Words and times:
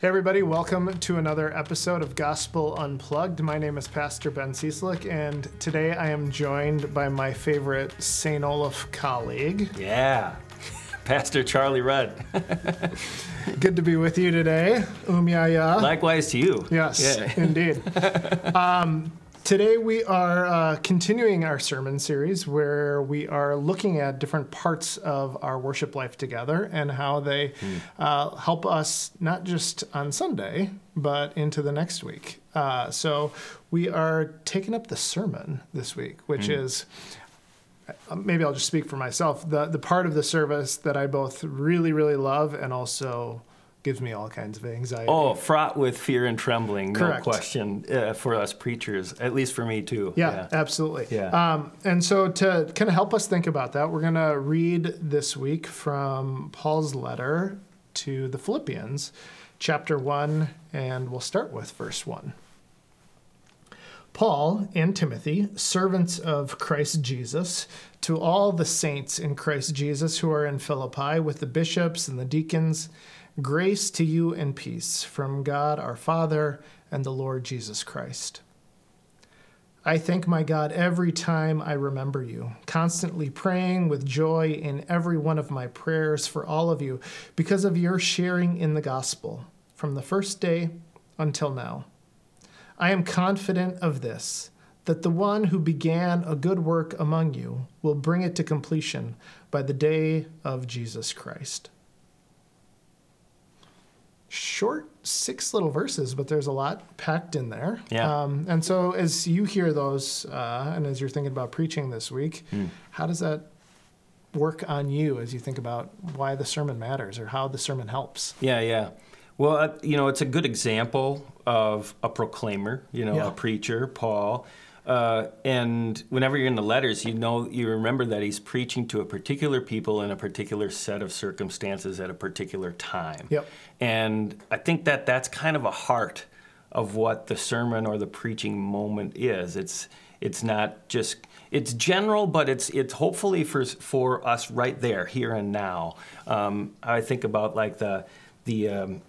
Hey, 0.00 0.06
everybody, 0.06 0.42
welcome 0.44 0.96
to 0.98 1.16
another 1.18 1.52
episode 1.56 2.00
of 2.02 2.14
Gospel 2.14 2.76
Unplugged. 2.78 3.40
My 3.40 3.58
name 3.58 3.76
is 3.76 3.88
Pastor 3.88 4.30
Ben 4.30 4.52
Cieslik, 4.52 5.10
and 5.10 5.48
today 5.58 5.94
I 5.96 6.10
am 6.10 6.30
joined 6.30 6.94
by 6.94 7.08
my 7.08 7.32
favorite 7.32 8.00
St. 8.00 8.44
Olaf 8.44 8.88
colleague. 8.92 9.68
Yeah, 9.76 10.36
Pastor 11.04 11.42
Charlie 11.42 11.80
Ruud. 11.80 12.12
Good 13.60 13.74
to 13.74 13.82
be 13.82 13.96
with 13.96 14.16
you 14.16 14.30
today. 14.30 14.84
Um, 15.08 15.28
yeah, 15.28 15.46
yeah. 15.46 15.74
Likewise 15.74 16.30
to 16.30 16.38
you. 16.38 16.64
Yes, 16.70 17.00
Yeah. 17.18 17.32
indeed. 17.42 17.82
um, 18.54 19.10
today 19.48 19.78
we 19.78 20.04
are 20.04 20.44
uh, 20.44 20.76
continuing 20.82 21.42
our 21.42 21.58
sermon 21.58 21.98
series 21.98 22.46
where 22.46 23.00
we 23.00 23.26
are 23.26 23.56
looking 23.56 23.98
at 23.98 24.18
different 24.18 24.50
parts 24.50 24.98
of 24.98 25.42
our 25.42 25.58
worship 25.58 25.94
life 25.94 26.18
together 26.18 26.68
and 26.70 26.90
how 26.90 27.18
they 27.18 27.54
uh, 27.98 28.36
help 28.36 28.66
us 28.66 29.10
not 29.20 29.44
just 29.44 29.84
on 29.94 30.12
Sunday, 30.12 30.68
but 30.94 31.34
into 31.34 31.62
the 31.62 31.72
next 31.72 32.04
week. 32.04 32.42
Uh, 32.54 32.90
so 32.90 33.32
we 33.70 33.88
are 33.88 34.34
taking 34.44 34.74
up 34.74 34.88
the 34.88 34.96
sermon 34.96 35.62
this 35.72 35.96
week, 35.96 36.18
which 36.26 36.50
is 36.50 36.84
uh, 38.10 38.16
maybe 38.16 38.44
I'll 38.44 38.52
just 38.52 38.66
speak 38.66 38.84
for 38.84 38.98
myself. 38.98 39.48
The 39.48 39.64
the 39.64 39.78
part 39.78 40.04
of 40.04 40.12
the 40.12 40.22
service 40.22 40.76
that 40.76 40.94
I 40.94 41.06
both 41.06 41.42
really 41.42 41.94
really 41.94 42.16
love 42.16 42.52
and 42.52 42.70
also 42.70 43.40
gives 43.88 44.02
me 44.02 44.12
all 44.12 44.28
kinds 44.28 44.58
of 44.58 44.66
anxiety. 44.66 45.06
Oh, 45.08 45.32
fraught 45.32 45.74
with 45.74 45.96
fear 45.96 46.26
and 46.26 46.38
trembling, 46.38 46.92
Correct. 46.92 47.20
no 47.26 47.32
question, 47.32 47.86
uh, 47.90 48.12
for 48.12 48.34
us 48.34 48.52
preachers, 48.52 49.14
at 49.14 49.32
least 49.32 49.54
for 49.54 49.64
me 49.64 49.80
too. 49.80 50.12
Yeah, 50.14 50.46
absolutely. 50.52 51.06
Yeah. 51.10 51.30
Um, 51.30 51.72
and 51.84 52.04
so 52.04 52.30
to 52.30 52.70
kind 52.74 52.90
of 52.90 52.94
help 52.94 53.14
us 53.14 53.26
think 53.26 53.46
about 53.46 53.72
that, 53.72 53.90
we're 53.90 54.02
going 54.02 54.12
to 54.12 54.38
read 54.38 54.94
this 55.00 55.38
week 55.38 55.66
from 55.66 56.50
Paul's 56.52 56.94
letter 56.94 57.58
to 57.94 58.28
the 58.28 58.36
Philippians, 58.36 59.10
chapter 59.58 59.96
1, 59.96 60.50
and 60.74 61.08
we'll 61.08 61.20
start 61.20 61.50
with 61.50 61.70
verse 61.70 62.06
1. 62.06 62.34
Paul 64.12 64.68
and 64.74 64.94
Timothy, 64.94 65.48
servants 65.54 66.18
of 66.18 66.58
Christ 66.58 67.00
Jesus, 67.00 67.66
to 68.02 68.20
all 68.20 68.52
the 68.52 68.66
saints 68.66 69.18
in 69.18 69.34
Christ 69.34 69.74
Jesus 69.74 70.18
who 70.18 70.30
are 70.30 70.44
in 70.44 70.58
Philippi, 70.58 71.20
with 71.20 71.40
the 71.40 71.46
bishops 71.46 72.06
and 72.06 72.18
the 72.18 72.26
deacons, 72.26 72.90
grace 73.40 73.90
to 73.92 74.04
you 74.04 74.34
and 74.34 74.56
peace 74.56 75.04
from 75.04 75.44
God 75.44 75.78
our 75.78 75.96
Father 75.96 76.60
and 76.90 77.04
the 77.04 77.12
Lord 77.12 77.44
Jesus 77.44 77.84
Christ. 77.84 78.40
I 79.84 79.96
thank 79.96 80.26
my 80.26 80.42
God 80.42 80.72
every 80.72 81.12
time 81.12 81.62
I 81.62 81.74
remember 81.74 82.22
you, 82.22 82.52
constantly 82.66 83.30
praying 83.30 83.88
with 83.88 84.04
joy 84.04 84.50
in 84.50 84.84
every 84.88 85.16
one 85.16 85.38
of 85.38 85.52
my 85.52 85.68
prayers 85.68 86.26
for 86.26 86.44
all 86.44 86.70
of 86.70 86.82
you 86.82 87.00
because 87.36 87.64
of 87.64 87.78
your 87.78 87.98
sharing 87.98 88.56
in 88.56 88.74
the 88.74 88.80
gospel 88.80 89.44
from 89.74 89.94
the 89.94 90.02
first 90.02 90.40
day 90.40 90.70
until 91.16 91.50
now. 91.50 91.84
I 92.76 92.90
am 92.90 93.04
confident 93.04 93.78
of 93.78 94.00
this, 94.00 94.50
that 94.84 95.02
the 95.02 95.10
one 95.10 95.44
who 95.44 95.58
began 95.60 96.24
a 96.24 96.34
good 96.34 96.58
work 96.58 96.98
among 96.98 97.34
you 97.34 97.66
will 97.80 97.94
bring 97.94 98.22
it 98.22 98.34
to 98.36 98.44
completion 98.44 99.14
by 99.50 99.62
the 99.62 99.72
day 99.72 100.26
of 100.42 100.66
Jesus 100.66 101.12
Christ. 101.12 101.70
Short 104.30 104.88
six 105.04 105.54
little 105.54 105.70
verses, 105.70 106.14
but 106.14 106.28
there's 106.28 106.46
a 106.48 106.52
lot 106.52 106.96
packed 106.98 107.34
in 107.34 107.48
there. 107.48 107.80
Yeah. 107.90 108.22
Um, 108.22 108.44
and 108.48 108.62
so, 108.62 108.92
as 108.92 109.26
you 109.26 109.44
hear 109.44 109.72
those, 109.72 110.26
uh, 110.26 110.72
and 110.76 110.86
as 110.86 111.00
you're 111.00 111.08
thinking 111.08 111.32
about 111.32 111.50
preaching 111.50 111.88
this 111.88 112.10
week, 112.10 112.44
how 112.90 113.06
does 113.06 113.20
that 113.20 113.46
work 114.34 114.68
on 114.68 114.90
you 114.90 115.18
as 115.18 115.32
you 115.32 115.40
think 115.40 115.56
about 115.56 115.90
why 116.14 116.34
the 116.34 116.44
sermon 116.44 116.78
matters 116.78 117.18
or 117.18 117.26
how 117.26 117.48
the 117.48 117.56
sermon 117.56 117.88
helps? 117.88 118.34
Yeah, 118.40 118.60
yeah. 118.60 118.90
Well, 119.38 119.56
uh, 119.56 119.68
you 119.82 119.96
know, 119.96 120.08
it's 120.08 120.20
a 120.20 120.26
good 120.26 120.44
example 120.44 121.24
of 121.46 121.94
a 122.02 122.10
proclaimer, 122.10 122.82
you 122.92 123.06
know, 123.06 123.14
Yeah. 123.14 123.28
a 123.28 123.30
preacher, 123.30 123.86
Paul. 123.86 124.44
Uh, 124.88 125.28
and 125.44 126.02
whenever 126.08 126.38
you're 126.38 126.46
in 126.46 126.54
the 126.54 126.62
letters, 126.62 127.04
you 127.04 127.12
know, 127.12 127.46
you 127.50 127.68
remember 127.68 128.06
that 128.06 128.22
he's 128.22 128.40
preaching 128.40 128.88
to 128.88 129.02
a 129.02 129.04
particular 129.04 129.60
people 129.60 130.00
in 130.00 130.10
a 130.10 130.16
particular 130.16 130.70
set 130.70 131.02
of 131.02 131.12
circumstances 131.12 132.00
at 132.00 132.08
a 132.08 132.14
particular 132.14 132.72
time. 132.72 133.26
Yep. 133.28 133.46
And 133.80 134.42
I 134.50 134.56
think 134.56 134.86
that 134.86 135.04
that's 135.04 135.28
kind 135.28 135.56
of 135.56 135.66
a 135.66 135.70
heart 135.70 136.24
of 136.72 136.94
what 136.96 137.26
the 137.26 137.36
sermon 137.36 137.84
or 137.84 137.98
the 137.98 138.06
preaching 138.06 138.58
moment 138.58 139.12
is. 139.14 139.56
It's 139.56 139.88
it's 140.22 140.42
not 140.42 140.88
just 140.88 141.18
it's 141.50 141.74
general, 141.74 142.26
but 142.26 142.48
it's 142.48 142.70
it's 142.70 142.94
hopefully 142.94 143.44
for 143.44 143.66
for 143.66 144.26
us 144.26 144.50
right 144.50 144.80
there, 144.80 145.04
here 145.04 145.34
and 145.34 145.52
now. 145.52 145.96
Um, 146.26 146.76
I 146.82 147.02
think 147.02 147.24
about 147.24 147.54
like 147.54 147.76
the 147.76 148.06
the 148.46 148.68
um, 148.70 149.02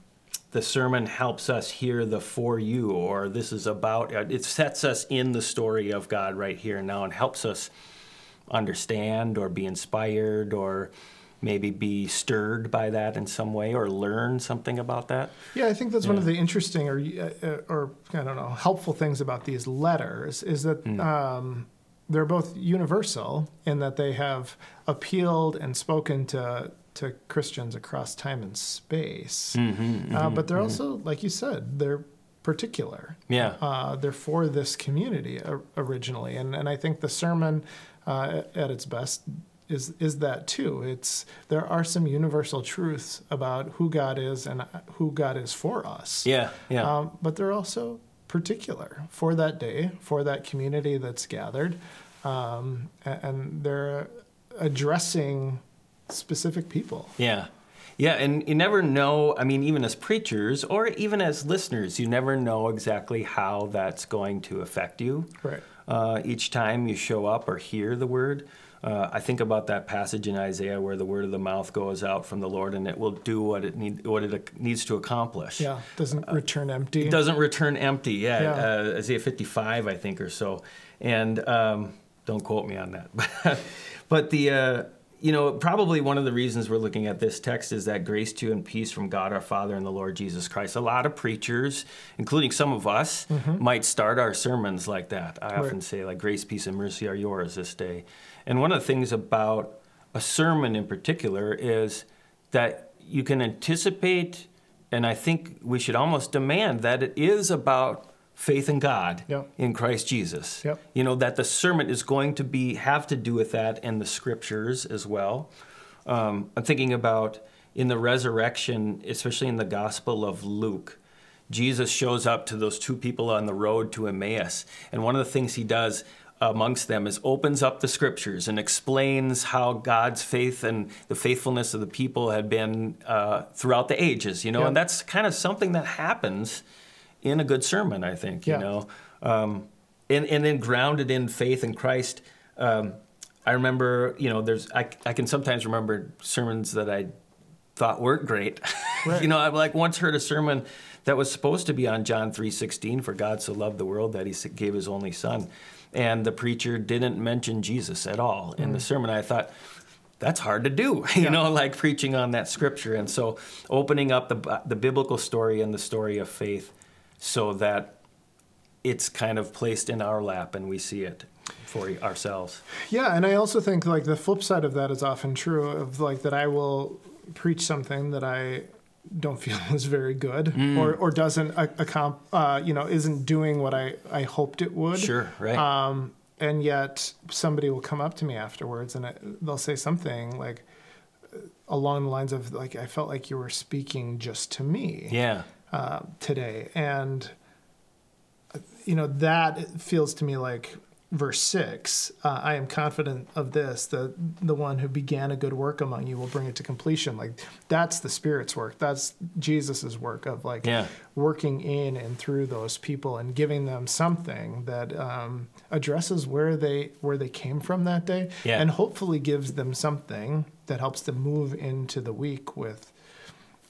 the 0.51 0.61
sermon 0.61 1.05
helps 1.05 1.49
us 1.49 1.69
hear 1.69 2.05
the 2.05 2.19
for 2.19 2.57
you, 2.59 2.91
or 2.91 3.29
this 3.29 3.51
is 3.51 3.67
about. 3.67 4.13
uh, 4.15 4.25
It 4.29 4.43
sets 4.45 4.83
us 4.83 5.05
in 5.09 5.31
the 5.31 5.41
story 5.41 5.91
of 5.91 6.09
God 6.09 6.35
right 6.35 6.57
here 6.57 6.77
and 6.77 6.87
now, 6.87 7.03
and 7.03 7.13
helps 7.13 7.45
us 7.45 7.69
understand 8.49 9.37
or 9.37 9.49
be 9.49 9.65
inspired 9.65 10.53
or 10.53 10.89
maybe 11.41 11.71
be 11.71 12.05
stirred 12.07 12.69
by 12.69 12.89
that 12.89 13.15
in 13.15 13.25
some 13.25 13.53
way 13.53 13.73
or 13.73 13.89
learn 13.89 14.39
something 14.39 14.77
about 14.77 15.07
that. 15.07 15.29
Yeah, 15.55 15.67
I 15.67 15.73
think 15.73 15.91
that's 15.93 16.07
one 16.07 16.17
of 16.17 16.25
the 16.25 16.35
interesting 16.35 16.89
or 16.89 16.99
uh, 16.99 17.57
or 17.69 17.91
I 18.13 18.23
don't 18.23 18.35
know 18.35 18.49
helpful 18.49 18.91
things 18.93 19.21
about 19.21 19.45
these 19.45 19.65
letters 19.67 20.43
is 20.43 20.63
that 20.63 20.85
um, 20.99 21.67
they're 22.09 22.25
both 22.25 22.57
universal 22.57 23.49
in 23.65 23.79
that 23.79 23.95
they 23.95 24.13
have 24.13 24.57
appealed 24.87 25.55
and 25.55 25.77
spoken 25.77 26.25
to 26.25 26.71
to 26.95 27.13
Christians 27.27 27.75
across 27.75 28.15
time 28.15 28.41
and 28.43 28.55
space, 28.57 29.55
uh, 29.57 30.29
but 30.29 30.47
they're 30.47 30.59
also, 30.59 30.97
like 31.03 31.23
you 31.23 31.29
said, 31.29 31.79
they're 31.79 32.03
particular. 32.43 33.15
Yeah. 33.27 33.55
Uh, 33.61 33.95
they're 33.95 34.11
for 34.11 34.47
this 34.47 34.75
community 34.75 35.41
o- 35.43 35.61
originally, 35.77 36.35
and 36.35 36.55
and 36.55 36.67
I 36.69 36.75
think 36.75 36.99
the 37.01 37.09
sermon 37.09 37.63
uh, 38.07 38.41
at 38.55 38.71
its 38.71 38.85
best 38.85 39.21
is 39.67 39.93
is 39.99 40.19
that 40.19 40.47
too. 40.47 40.81
It's 40.83 41.25
there 41.49 41.65
are 41.65 41.83
some 41.83 42.07
universal 42.07 42.61
truths 42.63 43.21
about 43.29 43.69
who 43.73 43.89
God 43.89 44.17
is 44.17 44.47
and 44.47 44.65
who 44.93 45.11
God 45.11 45.37
is 45.37 45.53
for 45.53 45.85
us. 45.85 46.25
Yeah, 46.25 46.49
yeah. 46.69 46.83
Um, 46.97 47.17
but 47.21 47.35
they're 47.35 47.51
also 47.51 47.99
particular 48.27 49.03
for 49.09 49.35
that 49.35 49.59
day, 49.59 49.91
for 49.99 50.23
that 50.23 50.43
community 50.43 50.97
that's 50.97 51.25
gathered, 51.27 51.77
um, 52.23 52.89
a- 53.05 53.19
and 53.25 53.63
they're 53.63 54.07
addressing 54.59 55.59
specific 56.11 56.69
people. 56.69 57.09
Yeah. 57.17 57.47
Yeah, 57.97 58.13
and 58.13 58.47
you 58.47 58.55
never 58.55 58.81
know, 58.81 59.35
I 59.37 59.43
mean, 59.43 59.61
even 59.61 59.83
as 59.83 59.93
preachers 59.93 60.63
or 60.63 60.87
even 60.87 61.21
as 61.21 61.45
listeners, 61.45 61.99
you 61.99 62.07
never 62.07 62.37
know 62.37 62.69
exactly 62.69 63.23
how 63.23 63.67
that's 63.73 64.05
going 64.05 64.39
to 64.43 64.61
affect 64.61 65.01
you. 65.01 65.25
Right. 65.43 65.61
Uh, 65.85 66.21
each 66.23 66.49
time 66.49 66.87
you 66.87 66.95
show 66.95 67.25
up 67.25 67.49
or 67.49 67.57
hear 67.57 67.97
the 67.97 68.07
word. 68.07 68.47
Uh, 68.81 69.09
I 69.11 69.19
think 69.19 69.41
about 69.41 69.67
that 69.67 69.85
passage 69.85 70.29
in 70.29 70.37
Isaiah 70.37 70.79
where 70.79 70.95
the 70.95 71.03
word 71.03 71.25
of 71.25 71.31
the 71.31 71.39
mouth 71.39 71.73
goes 71.73 72.01
out 72.01 72.25
from 72.25 72.39
the 72.39 72.47
Lord 72.47 72.73
and 72.73 72.87
it 72.87 72.97
will 72.97 73.11
do 73.11 73.41
what 73.41 73.65
it 73.65 73.75
need, 73.75 74.07
what 74.07 74.23
it 74.23 74.57
needs 74.57 74.85
to 74.85 74.95
accomplish. 74.95 75.59
Yeah, 75.59 75.81
doesn't 75.97 76.25
return 76.31 76.69
empty. 76.69 77.05
It 77.05 77.11
doesn't 77.11 77.35
return 77.35 77.75
empty. 77.75 78.13
Yeah, 78.13 78.41
Yeah. 78.41 78.91
Uh, 78.93 78.97
Isaiah 78.97 79.19
55, 79.19 79.87
I 79.87 79.95
think, 79.95 80.21
or 80.21 80.29
so. 80.29 80.63
And 81.01 81.45
um, 81.49 81.91
don't 82.25 82.43
quote 82.43 82.65
me 82.65 82.77
on 82.77 82.91
that. 82.91 83.59
but 84.07 84.29
the, 84.29 84.51
uh, 84.51 84.83
you 85.21 85.31
know, 85.31 85.51
probably 85.51 85.99
one 86.01 86.17
of 86.17 86.25
the 86.25 86.31
reasons 86.31 86.69
we're 86.69 86.77
looking 86.77 87.07
at 87.07 87.19
this 87.19 87.39
text 87.39 87.71
is 87.71 87.85
that 87.85 88.05
grace 88.05 88.31
to 88.33 88.51
and 88.51 88.63
peace 88.63 88.91
from 88.91 89.09
God 89.09 89.33
our 89.33 89.41
Father 89.41 89.75
and 89.75 89.85
the 89.85 89.91
Lord 89.91 90.15
Jesus 90.15 90.47
Christ. 90.47 90.75
A 90.75 90.81
lot 90.81 91.05
of 91.05 91.15
preachers, 91.15 91.85
including 92.17 92.51
some 92.51 92.71
of 92.71 92.87
us, 92.87 93.27
might 93.59 93.83
start 93.83 94.17
our 94.17 94.33
sermons 94.33 94.87
like 94.87 95.09
that. 95.09 95.39
I 95.41 95.55
often 95.55 95.69
Mm-hmm. 95.69 95.79
Say, 95.81 96.05
like, 96.05 96.17
grace, 96.17 96.45
peace, 96.45 96.67
and 96.67 96.77
mercy 96.77 97.07
are 97.07 97.15
yours 97.15 97.55
this 97.55 97.73
day. 97.73 98.05
And 98.45 98.59
one 98.59 98.71
of 98.71 98.79
the 98.79 98.85
things 98.85 99.11
about 99.11 99.79
a 100.13 100.21
sermon 100.21 100.75
in 100.75 100.87
particular 100.87 101.53
is 101.53 102.05
that 102.51 102.93
you 102.99 103.23
can 103.23 103.41
anticipate, 103.41 104.47
and 104.91 105.05
I 105.05 105.13
think 105.13 105.59
we 105.61 105.79
should 105.79 105.95
almost 105.95 106.31
demand 106.31 106.81
that 106.81 107.03
it 107.03 107.13
is 107.15 107.51
about 107.51 108.09
faith 108.39 108.69
in 108.69 108.79
God 108.79 109.21
Yep. 109.27 109.49
in 109.57 109.73
Christ 109.73 110.07
Jesus. 110.07 110.63
Yep. 110.63 110.79
You 110.93 111.03
know 111.03 111.15
that 111.15 111.35
the 111.35 111.43
sermon 111.43 111.89
is 111.89 112.03
going 112.03 112.35
to 112.35 112.43
be 112.45 112.75
have 112.75 113.05
to 113.07 113.17
do 113.17 113.33
with 113.33 113.51
that 113.51 113.81
and 113.83 113.99
the 113.99 114.05
scriptures 114.05 114.85
as 114.85 115.05
well. 115.05 115.49
Um, 116.07 116.49
I'm 116.55 116.63
thinking 116.63 116.93
about 116.93 117.39
in 117.75 117.89
the 117.89 117.97
resurrection, 117.97 119.03
especially 119.05 119.49
in 119.49 119.57
the 119.57 119.65
Gospel 119.65 120.23
of 120.23 120.45
Luke. 120.45 120.99
Jesus 121.51 121.91
shows 121.91 122.25
up 122.25 122.45
to 122.45 122.55
those 122.55 122.79
two 122.79 122.95
people 122.95 123.29
on 123.29 123.45
the 123.45 123.53
road 123.53 123.91
to 123.93 124.07
Emmaus, 124.07 124.65
and 124.93 125.03
one 125.03 125.17
of 125.17 125.25
the 125.25 125.31
things 125.31 125.55
he 125.55 125.65
does 125.65 126.05
amongst 126.39 126.87
them 126.87 127.07
is 127.07 127.19
opens 127.25 127.61
up 127.61 127.81
the 127.81 127.89
scriptures 127.89 128.47
and 128.47 128.57
explains 128.57 129.43
how 129.43 129.73
God's 129.73 130.23
faith 130.23 130.63
and 130.63 130.89
the 131.09 131.15
faithfulness 131.15 131.73
of 131.73 131.81
the 131.81 131.87
people 131.87 132.31
had 132.31 132.49
been 132.49 132.95
uh, 133.05 133.41
throughout 133.53 133.89
the 133.89 134.01
ages. 134.01 134.45
You 134.45 134.53
know, 134.53 134.63
and 134.65 134.77
that's 134.77 135.01
kind 135.01 135.27
of 135.27 135.33
something 135.33 135.73
that 135.73 135.85
happens 135.85 136.63
in 137.21 137.39
a 137.39 137.43
good 137.43 137.63
sermon, 137.63 138.03
I 138.03 138.15
think. 138.15 138.47
Yeah. 138.47 138.57
You 138.57 138.63
know, 138.63 138.87
um, 139.21 139.67
and 140.09 140.25
and 140.25 140.43
then 140.43 140.57
grounded 140.57 141.11
in 141.11 141.27
faith 141.27 141.63
in 141.63 141.73
Christ. 141.73 142.21
Um, 142.57 142.93
I 143.45 143.53
remember, 143.53 144.15
you 144.17 144.29
know, 144.29 144.41
there's 144.41 144.71
I, 144.71 144.89
I 145.05 145.13
can 145.13 145.27
sometimes 145.27 145.65
remember 145.65 146.11
sermons 146.21 146.73
that 146.73 146.89
I 146.89 147.07
thought 147.75 148.01
weren't 148.01 148.25
great. 148.25 148.59
Right. 149.05 149.21
you 149.21 149.29
know, 149.29 149.37
I've 149.37 149.53
like 149.53 149.73
once 149.73 149.99
heard 149.99 150.13
a 150.13 150.19
sermon 150.19 150.65
that 151.05 151.15
was 151.15 151.31
supposed 151.31 151.67
to 151.67 151.73
be 151.73 151.87
on 151.87 152.03
John 152.03 152.33
3:16 152.33 153.01
for 153.01 153.13
God 153.13 153.41
so 153.41 153.53
loved 153.53 153.77
the 153.77 153.85
world 153.85 154.11
that 154.11 154.27
he 154.27 154.49
gave 154.49 154.73
his 154.73 154.89
only 154.89 155.13
son. 155.13 155.47
And 155.93 156.25
the 156.25 156.33
preacher 156.33 156.77
didn't 156.77 157.17
mention 157.17 157.61
Jesus 157.61 158.05
at 158.05 158.19
all 158.19 158.51
in 158.57 158.73
the 158.73 158.79
sermon. 158.81 159.09
I 159.09 159.21
thought 159.21 159.51
that's 160.19 160.41
hard 160.41 160.65
to 160.65 160.69
do, 160.69 161.05
you 161.15 161.29
know, 161.29 161.49
like 161.49 161.77
preaching 161.77 162.13
on 162.13 162.31
that 162.31 162.49
scripture. 162.49 162.93
And 162.93 163.09
so 163.09 163.37
opening 163.69 164.11
up 164.11 164.27
the 164.27 164.61
the 164.65 164.75
biblical 164.75 165.17
story 165.17 165.61
and 165.61 165.73
the 165.73 165.79
story 165.79 166.17
of 166.17 166.27
faith 166.27 166.73
so 167.19 167.53
that 167.53 167.95
it's 168.83 169.09
kind 169.09 169.37
of 169.37 169.53
placed 169.53 169.89
in 169.89 170.01
our 170.01 170.21
lap 170.23 170.55
and 170.55 170.67
we 170.69 170.77
see 170.79 171.03
it 171.03 171.25
for 171.65 171.89
ourselves. 172.01 172.61
Yeah, 172.89 173.15
and 173.15 173.25
I 173.25 173.33
also 173.33 173.59
think 173.59 173.85
like 173.85 174.05
the 174.05 174.15
flip 174.15 174.41
side 174.41 174.63
of 174.65 174.73
that 174.73 174.89
is 174.89 175.03
often 175.03 175.35
true 175.35 175.69
of 175.69 175.99
like 175.99 176.21
that 176.23 176.33
I 176.33 176.47
will 176.47 176.99
preach 177.35 177.61
something 177.61 178.11
that 178.11 178.23
I 178.23 178.63
don't 179.19 179.39
feel 179.39 179.57
is 179.73 179.85
very 179.85 180.13
good 180.13 180.45
Mm. 180.47 180.77
or 180.77 180.93
or 180.95 181.11
doesn't 181.11 181.51
a- 181.51 181.67
accom- 181.83 182.17
uh, 182.33 182.61
you 182.63 182.73
know 182.73 182.87
isn't 182.87 183.25
doing 183.25 183.59
what 183.61 183.73
I 183.73 183.95
I 184.11 184.23
hoped 184.23 184.61
it 184.61 184.73
would. 184.73 184.99
Sure, 184.99 185.31
right. 185.39 185.57
Um, 185.57 186.13
and 186.39 186.63
yet 186.63 187.13
somebody 187.29 187.69
will 187.69 187.81
come 187.81 187.99
up 188.01 188.13
to 188.15 188.25
me 188.25 188.35
afterwards 188.37 188.95
and 188.95 189.05
it, 189.05 189.45
they'll 189.45 189.57
say 189.57 189.75
something 189.75 190.37
like 190.39 190.63
uh, 191.33 191.37
along 191.67 192.03
the 192.05 192.09
lines 192.09 192.31
of 192.33 192.53
like 192.53 192.75
I 192.75 192.85
felt 192.87 193.09
like 193.09 193.29
you 193.29 193.37
were 193.37 193.49
speaking 193.49 194.19
just 194.19 194.51
to 194.53 194.63
me 194.63 195.09
yeah. 195.11 195.43
Uh, 195.71 195.99
today, 196.19 196.69
and 196.75 197.29
you 198.85 198.95
know 198.95 199.07
that 199.07 199.79
feels 199.81 200.13
to 200.15 200.23
me 200.23 200.37
like 200.37 200.75
verse 201.11 201.39
six. 201.41 202.11
Uh, 202.23 202.39
I 202.43 202.55
am 202.55 202.65
confident 202.67 203.27
of 203.35 203.51
this: 203.51 203.85
the 203.85 204.13
the 204.41 204.55
one 204.55 204.79
who 204.79 204.87
began 204.87 205.29
a 205.31 205.35
good 205.35 205.53
work 205.53 205.81
among 205.81 206.07
you 206.07 206.17
will 206.17 206.27
bring 206.27 206.47
it 206.47 206.55
to 206.55 206.63
completion. 206.63 207.17
Like 207.17 207.33
that's 207.67 207.99
the 207.99 208.09
Spirit's 208.09 208.55
work. 208.55 208.79
That's 208.79 209.13
Jesus's 209.37 209.97
work 209.99 210.25
of 210.25 210.43
like 210.45 210.65
Yeah. 210.65 210.87
working 211.15 211.61
in 211.61 211.95
and 211.97 212.17
through 212.17 212.47
those 212.47 212.77
people 212.77 213.17
and 213.17 213.35
giving 213.35 213.65
them 213.65 213.85
something 213.85 214.65
that 214.65 214.97
um, 214.99 215.49
addresses 215.69 216.25
where 216.25 216.57
they 216.57 216.91
where 217.01 217.17
they 217.17 217.29
came 217.29 217.59
from 217.59 217.83
that 217.83 218.05
day, 218.05 218.29
Yeah. 218.43 218.59
and 218.61 218.71
hopefully 218.71 219.19
gives 219.19 219.53
them 219.53 219.73
something 219.75 220.45
that 220.65 220.79
helps 220.79 221.01
them 221.01 221.19
move 221.19 221.53
into 221.53 222.01
the 222.01 222.13
week 222.13 222.55
with 222.57 222.91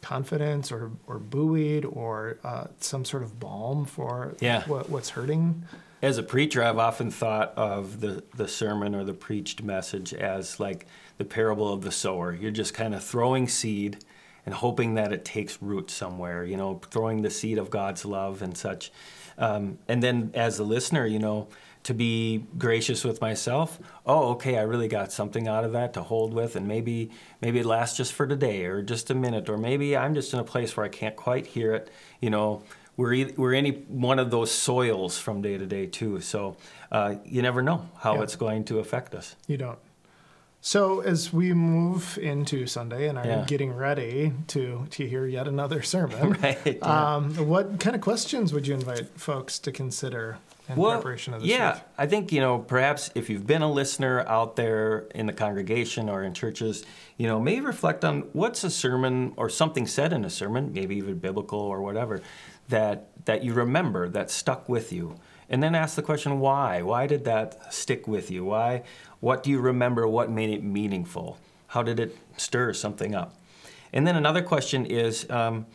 confidence 0.02 0.72
or 0.72 0.92
or 1.08 1.20
buoyed 1.20 1.86
or 1.86 2.38
uh, 2.44 2.66
some 2.80 3.04
sort 3.06 3.24
of 3.24 3.40
balm 3.40 3.86
for 3.86 4.36
Yeah. 4.40 4.64
what, 4.68 4.90
what's 4.90 5.10
hurting. 5.10 5.64
As 6.02 6.18
a 6.18 6.24
preacher, 6.24 6.64
I've 6.64 6.78
often 6.78 7.12
thought 7.12 7.54
of 7.58 8.00
the, 8.00 8.24
the 8.36 8.48
sermon 8.48 8.96
or 8.96 9.04
the 9.04 9.14
preached 9.14 9.62
message 9.62 10.14
as 10.14 10.58
like 10.60 10.86
the 11.18 11.26
parable 11.26 11.74
of 11.74 11.82
the 11.82 11.92
sower. 11.92 12.34
You're 12.34 12.52
just 12.52 12.74
kind 12.74 12.96
of 12.96 13.04
throwing 13.04 13.50
seed 13.50 13.98
and 14.46 14.56
hoping 14.56 14.94
that 14.96 15.12
it 15.12 15.26
takes 15.26 15.62
root 15.62 15.92
somewhere, 15.92 16.46
you 16.46 16.56
know, 16.56 16.80
throwing 16.90 17.22
the 17.22 17.30
seed 17.30 17.58
of 17.58 17.70
God's 17.70 18.06
love 18.06 18.42
and 18.42 18.56
such. 18.58 18.92
Um, 19.38 19.78
and 19.90 20.02
then 20.02 20.32
as 20.34 20.58
a 20.60 20.64
listener, 20.64 21.06
you 21.06 21.20
know, 21.20 21.50
to 21.84 21.94
be 21.94 22.46
gracious 22.58 23.04
with 23.04 23.22
myself. 23.22 23.80
Oh, 24.06 24.30
okay, 24.32 24.58
I 24.58 24.62
really 24.64 24.88
got 24.88 25.12
something 25.12 25.48
out 25.48 25.64
of 25.64 25.72
that 25.72 25.94
to 25.94 26.04
hold 26.04 26.34
with, 26.34 26.56
and 26.56 26.68
maybe 26.68 27.10
maybe 27.42 27.60
it 27.60 27.66
lasts 27.66 27.98
just 27.98 28.14
for 28.14 28.28
today 28.28 28.66
or 28.66 28.82
just 28.82 29.10
a 29.10 29.16
minute, 29.16 29.50
or 29.50 29.58
maybe 29.58 29.96
I'm 29.98 30.14
just 30.14 30.34
in 30.34 30.40
a 30.40 30.44
place 30.44 30.76
where 30.76 30.86
I 30.86 30.90
can't 30.90 31.16
quite 31.16 31.48
hear 31.48 31.74
it. 31.74 31.90
You 32.22 32.30
know, 32.30 32.64
we're 32.98 33.14
e- 33.14 33.34
we're 33.38 33.54
any 33.54 33.72
one 33.88 34.20
of 34.20 34.30
those 34.30 34.52
soils 34.52 35.18
from 35.18 35.42
day 35.42 35.58
to 35.58 35.66
day 35.66 35.86
too. 35.86 36.20
So 36.22 36.58
uh, 36.92 37.16
you 37.26 37.42
never 37.42 37.62
know 37.62 37.90
how 38.00 38.16
Yeah. 38.16 38.24
it's 38.24 38.36
going 38.36 38.66
to 38.66 38.80
affect 38.80 39.16
us. 39.16 39.36
You 39.48 39.58
don't. 39.58 39.80
So 40.62 41.00
as 41.00 41.32
we 41.32 41.54
move 41.54 42.18
into 42.22 42.68
Sunday 42.68 43.08
and 43.08 43.18
are 43.18 43.26
Yeah. 43.26 43.46
getting 43.48 43.72
ready 43.74 44.34
to 44.48 44.86
to 44.90 45.08
hear 45.08 45.26
yet 45.26 45.48
another 45.48 45.82
sermon, 45.94 46.34
Right, 46.44 46.60
yeah. 46.66 47.16
um, 47.16 47.36
what 47.48 47.80
kind 47.80 47.96
of 47.96 48.02
questions 48.02 48.52
would 48.52 48.68
you 48.68 48.74
invite 48.74 49.08
folks 49.18 49.58
to 49.60 49.72
consider 49.72 50.38
in 50.70 50.76
preparation 50.76 51.34
of 51.34 51.42
this 51.42 51.50
yeah? 51.50 51.80
I 51.98 52.06
think 52.06 52.32
you 52.32 52.42
know 52.42 52.60
perhaps 52.60 53.12
if 53.16 53.30
you've 53.30 53.48
been 53.48 53.62
a 53.62 53.72
listener 53.72 54.22
out 54.22 54.56
there 54.56 55.08
in 55.16 55.26
the 55.26 55.34
congregation 55.34 56.10
or 56.10 56.24
in 56.24 56.34
churches, 56.34 56.86
you 57.18 57.28
know 57.28 57.40
maybe 57.40 57.62
reflect 57.62 58.06
on 58.06 58.22
what's 58.34 58.64
a 58.64 58.70
sermon 58.70 59.34
or 59.38 59.50
something 59.50 59.88
said 59.88 60.14
in 60.14 60.26
a 60.26 60.30
sermon, 60.30 60.74
maybe 60.74 60.96
even 60.98 61.20
biblical 61.20 61.60
or 61.60 61.82
whatever, 61.82 62.22
that 62.70 63.10
that 63.26 63.44
you 63.44 63.54
remember 63.54 64.08
that 64.10 64.32
stuck 64.32 64.70
with 64.70 64.94
you, 64.94 65.16
and 65.50 65.62
then 65.62 65.76
ask 65.76 65.96
the 65.96 66.02
question 66.02 66.40
why? 66.40 66.82
Why 66.82 67.08
did 67.08 67.26
that 67.26 67.74
stick 67.74 68.08
with 68.08 68.30
you? 68.32 68.46
Why? 68.46 68.84
What 69.20 69.44
do 69.44 69.50
you 69.50 69.60
remember? 69.60 70.08
What 70.08 70.30
made 70.30 70.50
it 70.50 70.64
meaningful? 70.64 71.38
How 71.68 71.84
did 71.84 72.00
it 72.00 72.18
stir 72.38 72.74
something 72.74 73.14
up? 73.14 73.36
And 73.92 74.06
then 74.06 74.16
another 74.16 74.42
question 74.42 74.86
is, 74.86 75.30
um, 75.30 75.66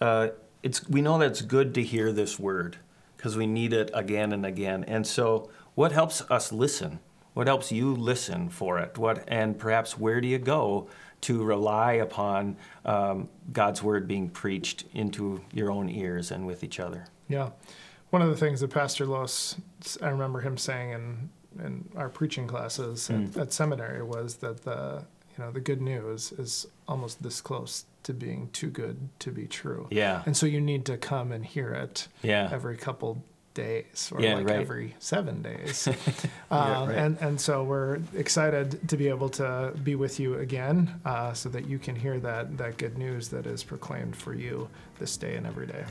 uh, 0.00 0.28
it's 0.62 0.88
we 0.88 1.00
know 1.00 1.18
that 1.18 1.26
it's 1.26 1.42
good 1.42 1.74
to 1.74 1.82
hear 1.82 2.12
this 2.12 2.38
word 2.38 2.78
because 3.16 3.36
we 3.36 3.46
need 3.46 3.72
it 3.72 3.90
again 3.94 4.32
and 4.32 4.44
again. 4.46 4.84
And 4.84 5.06
so, 5.06 5.50
what 5.74 5.92
helps 5.92 6.22
us 6.30 6.52
listen? 6.52 7.00
What 7.34 7.46
helps 7.46 7.70
you 7.70 7.94
listen 7.94 8.48
for 8.48 8.78
it? 8.78 8.96
What 8.96 9.24
and 9.28 9.58
perhaps 9.58 9.98
where 9.98 10.20
do 10.20 10.28
you 10.28 10.38
go 10.38 10.88
to 11.22 11.42
rely 11.44 11.94
upon 11.94 12.56
um, 12.84 13.28
God's 13.52 13.82
word 13.82 14.06
being 14.08 14.28
preached 14.30 14.84
into 14.94 15.42
your 15.52 15.70
own 15.70 15.88
ears 15.88 16.30
and 16.30 16.46
with 16.46 16.62
each 16.64 16.80
other? 16.80 17.06
Yeah. 17.28 17.50
One 18.10 18.22
of 18.22 18.28
the 18.30 18.36
things 18.36 18.60
that 18.60 18.70
Pastor 18.70 19.04
Lose, 19.04 19.56
I 20.00 20.08
remember 20.08 20.40
him 20.40 20.56
saying 20.56 20.90
in, 20.92 21.30
in 21.64 21.88
our 21.96 22.08
preaching 22.08 22.46
classes 22.46 23.08
Hmm. 23.08 23.24
at, 23.24 23.36
at 23.36 23.52
seminary 23.52 24.02
was 24.02 24.36
that 24.36 24.62
the, 24.62 25.04
you 25.36 25.44
know, 25.44 25.50
the 25.50 25.60
good 25.60 25.82
news 25.82 26.32
is 26.32 26.66
almost 26.88 27.22
this 27.22 27.40
close 27.40 27.84
to 28.04 28.12
being 28.14 28.48
too 28.52 28.70
good 28.70 28.96
to 29.20 29.30
be 29.32 29.46
true. 29.46 29.88
Yeah. 29.90 30.22
And 30.26 30.36
so 30.36 30.46
you 30.46 30.60
need 30.60 30.84
to 30.86 30.96
come 30.96 31.32
and 31.32 31.44
hear 31.44 31.72
it 31.72 32.08
Yeah. 32.22 32.48
every 32.52 32.76
couple 32.76 33.22
days 33.54 34.10
or 34.14 34.20
Yeah, 34.20 34.34
like 34.36 34.48
right. 34.48 34.60
every 34.60 34.94
seven 34.98 35.42
days. 35.42 35.88
Yeah, 35.88 35.94
uh, 36.50 36.86
right. 36.88 36.94
and, 36.96 37.18
and 37.20 37.40
so 37.40 37.64
we're 37.64 37.98
excited 38.14 38.88
to 38.88 38.96
be 38.96 39.08
able 39.08 39.30
to 39.30 39.72
be 39.82 39.94
with 39.96 40.20
you 40.20 40.34
again 40.34 41.00
uh, 41.04 41.32
so 41.32 41.48
that 41.48 41.66
you 41.66 41.78
can 41.78 41.96
hear 41.96 42.20
that, 42.20 42.56
that 42.58 42.76
good 42.76 42.96
news 42.98 43.28
that 43.30 43.46
is 43.46 43.64
proclaimed 43.64 44.14
for 44.14 44.34
you 44.34 44.68
this 44.98 45.16
day 45.16 45.34
and 45.36 45.46
every 45.46 45.66
day. 45.66 45.84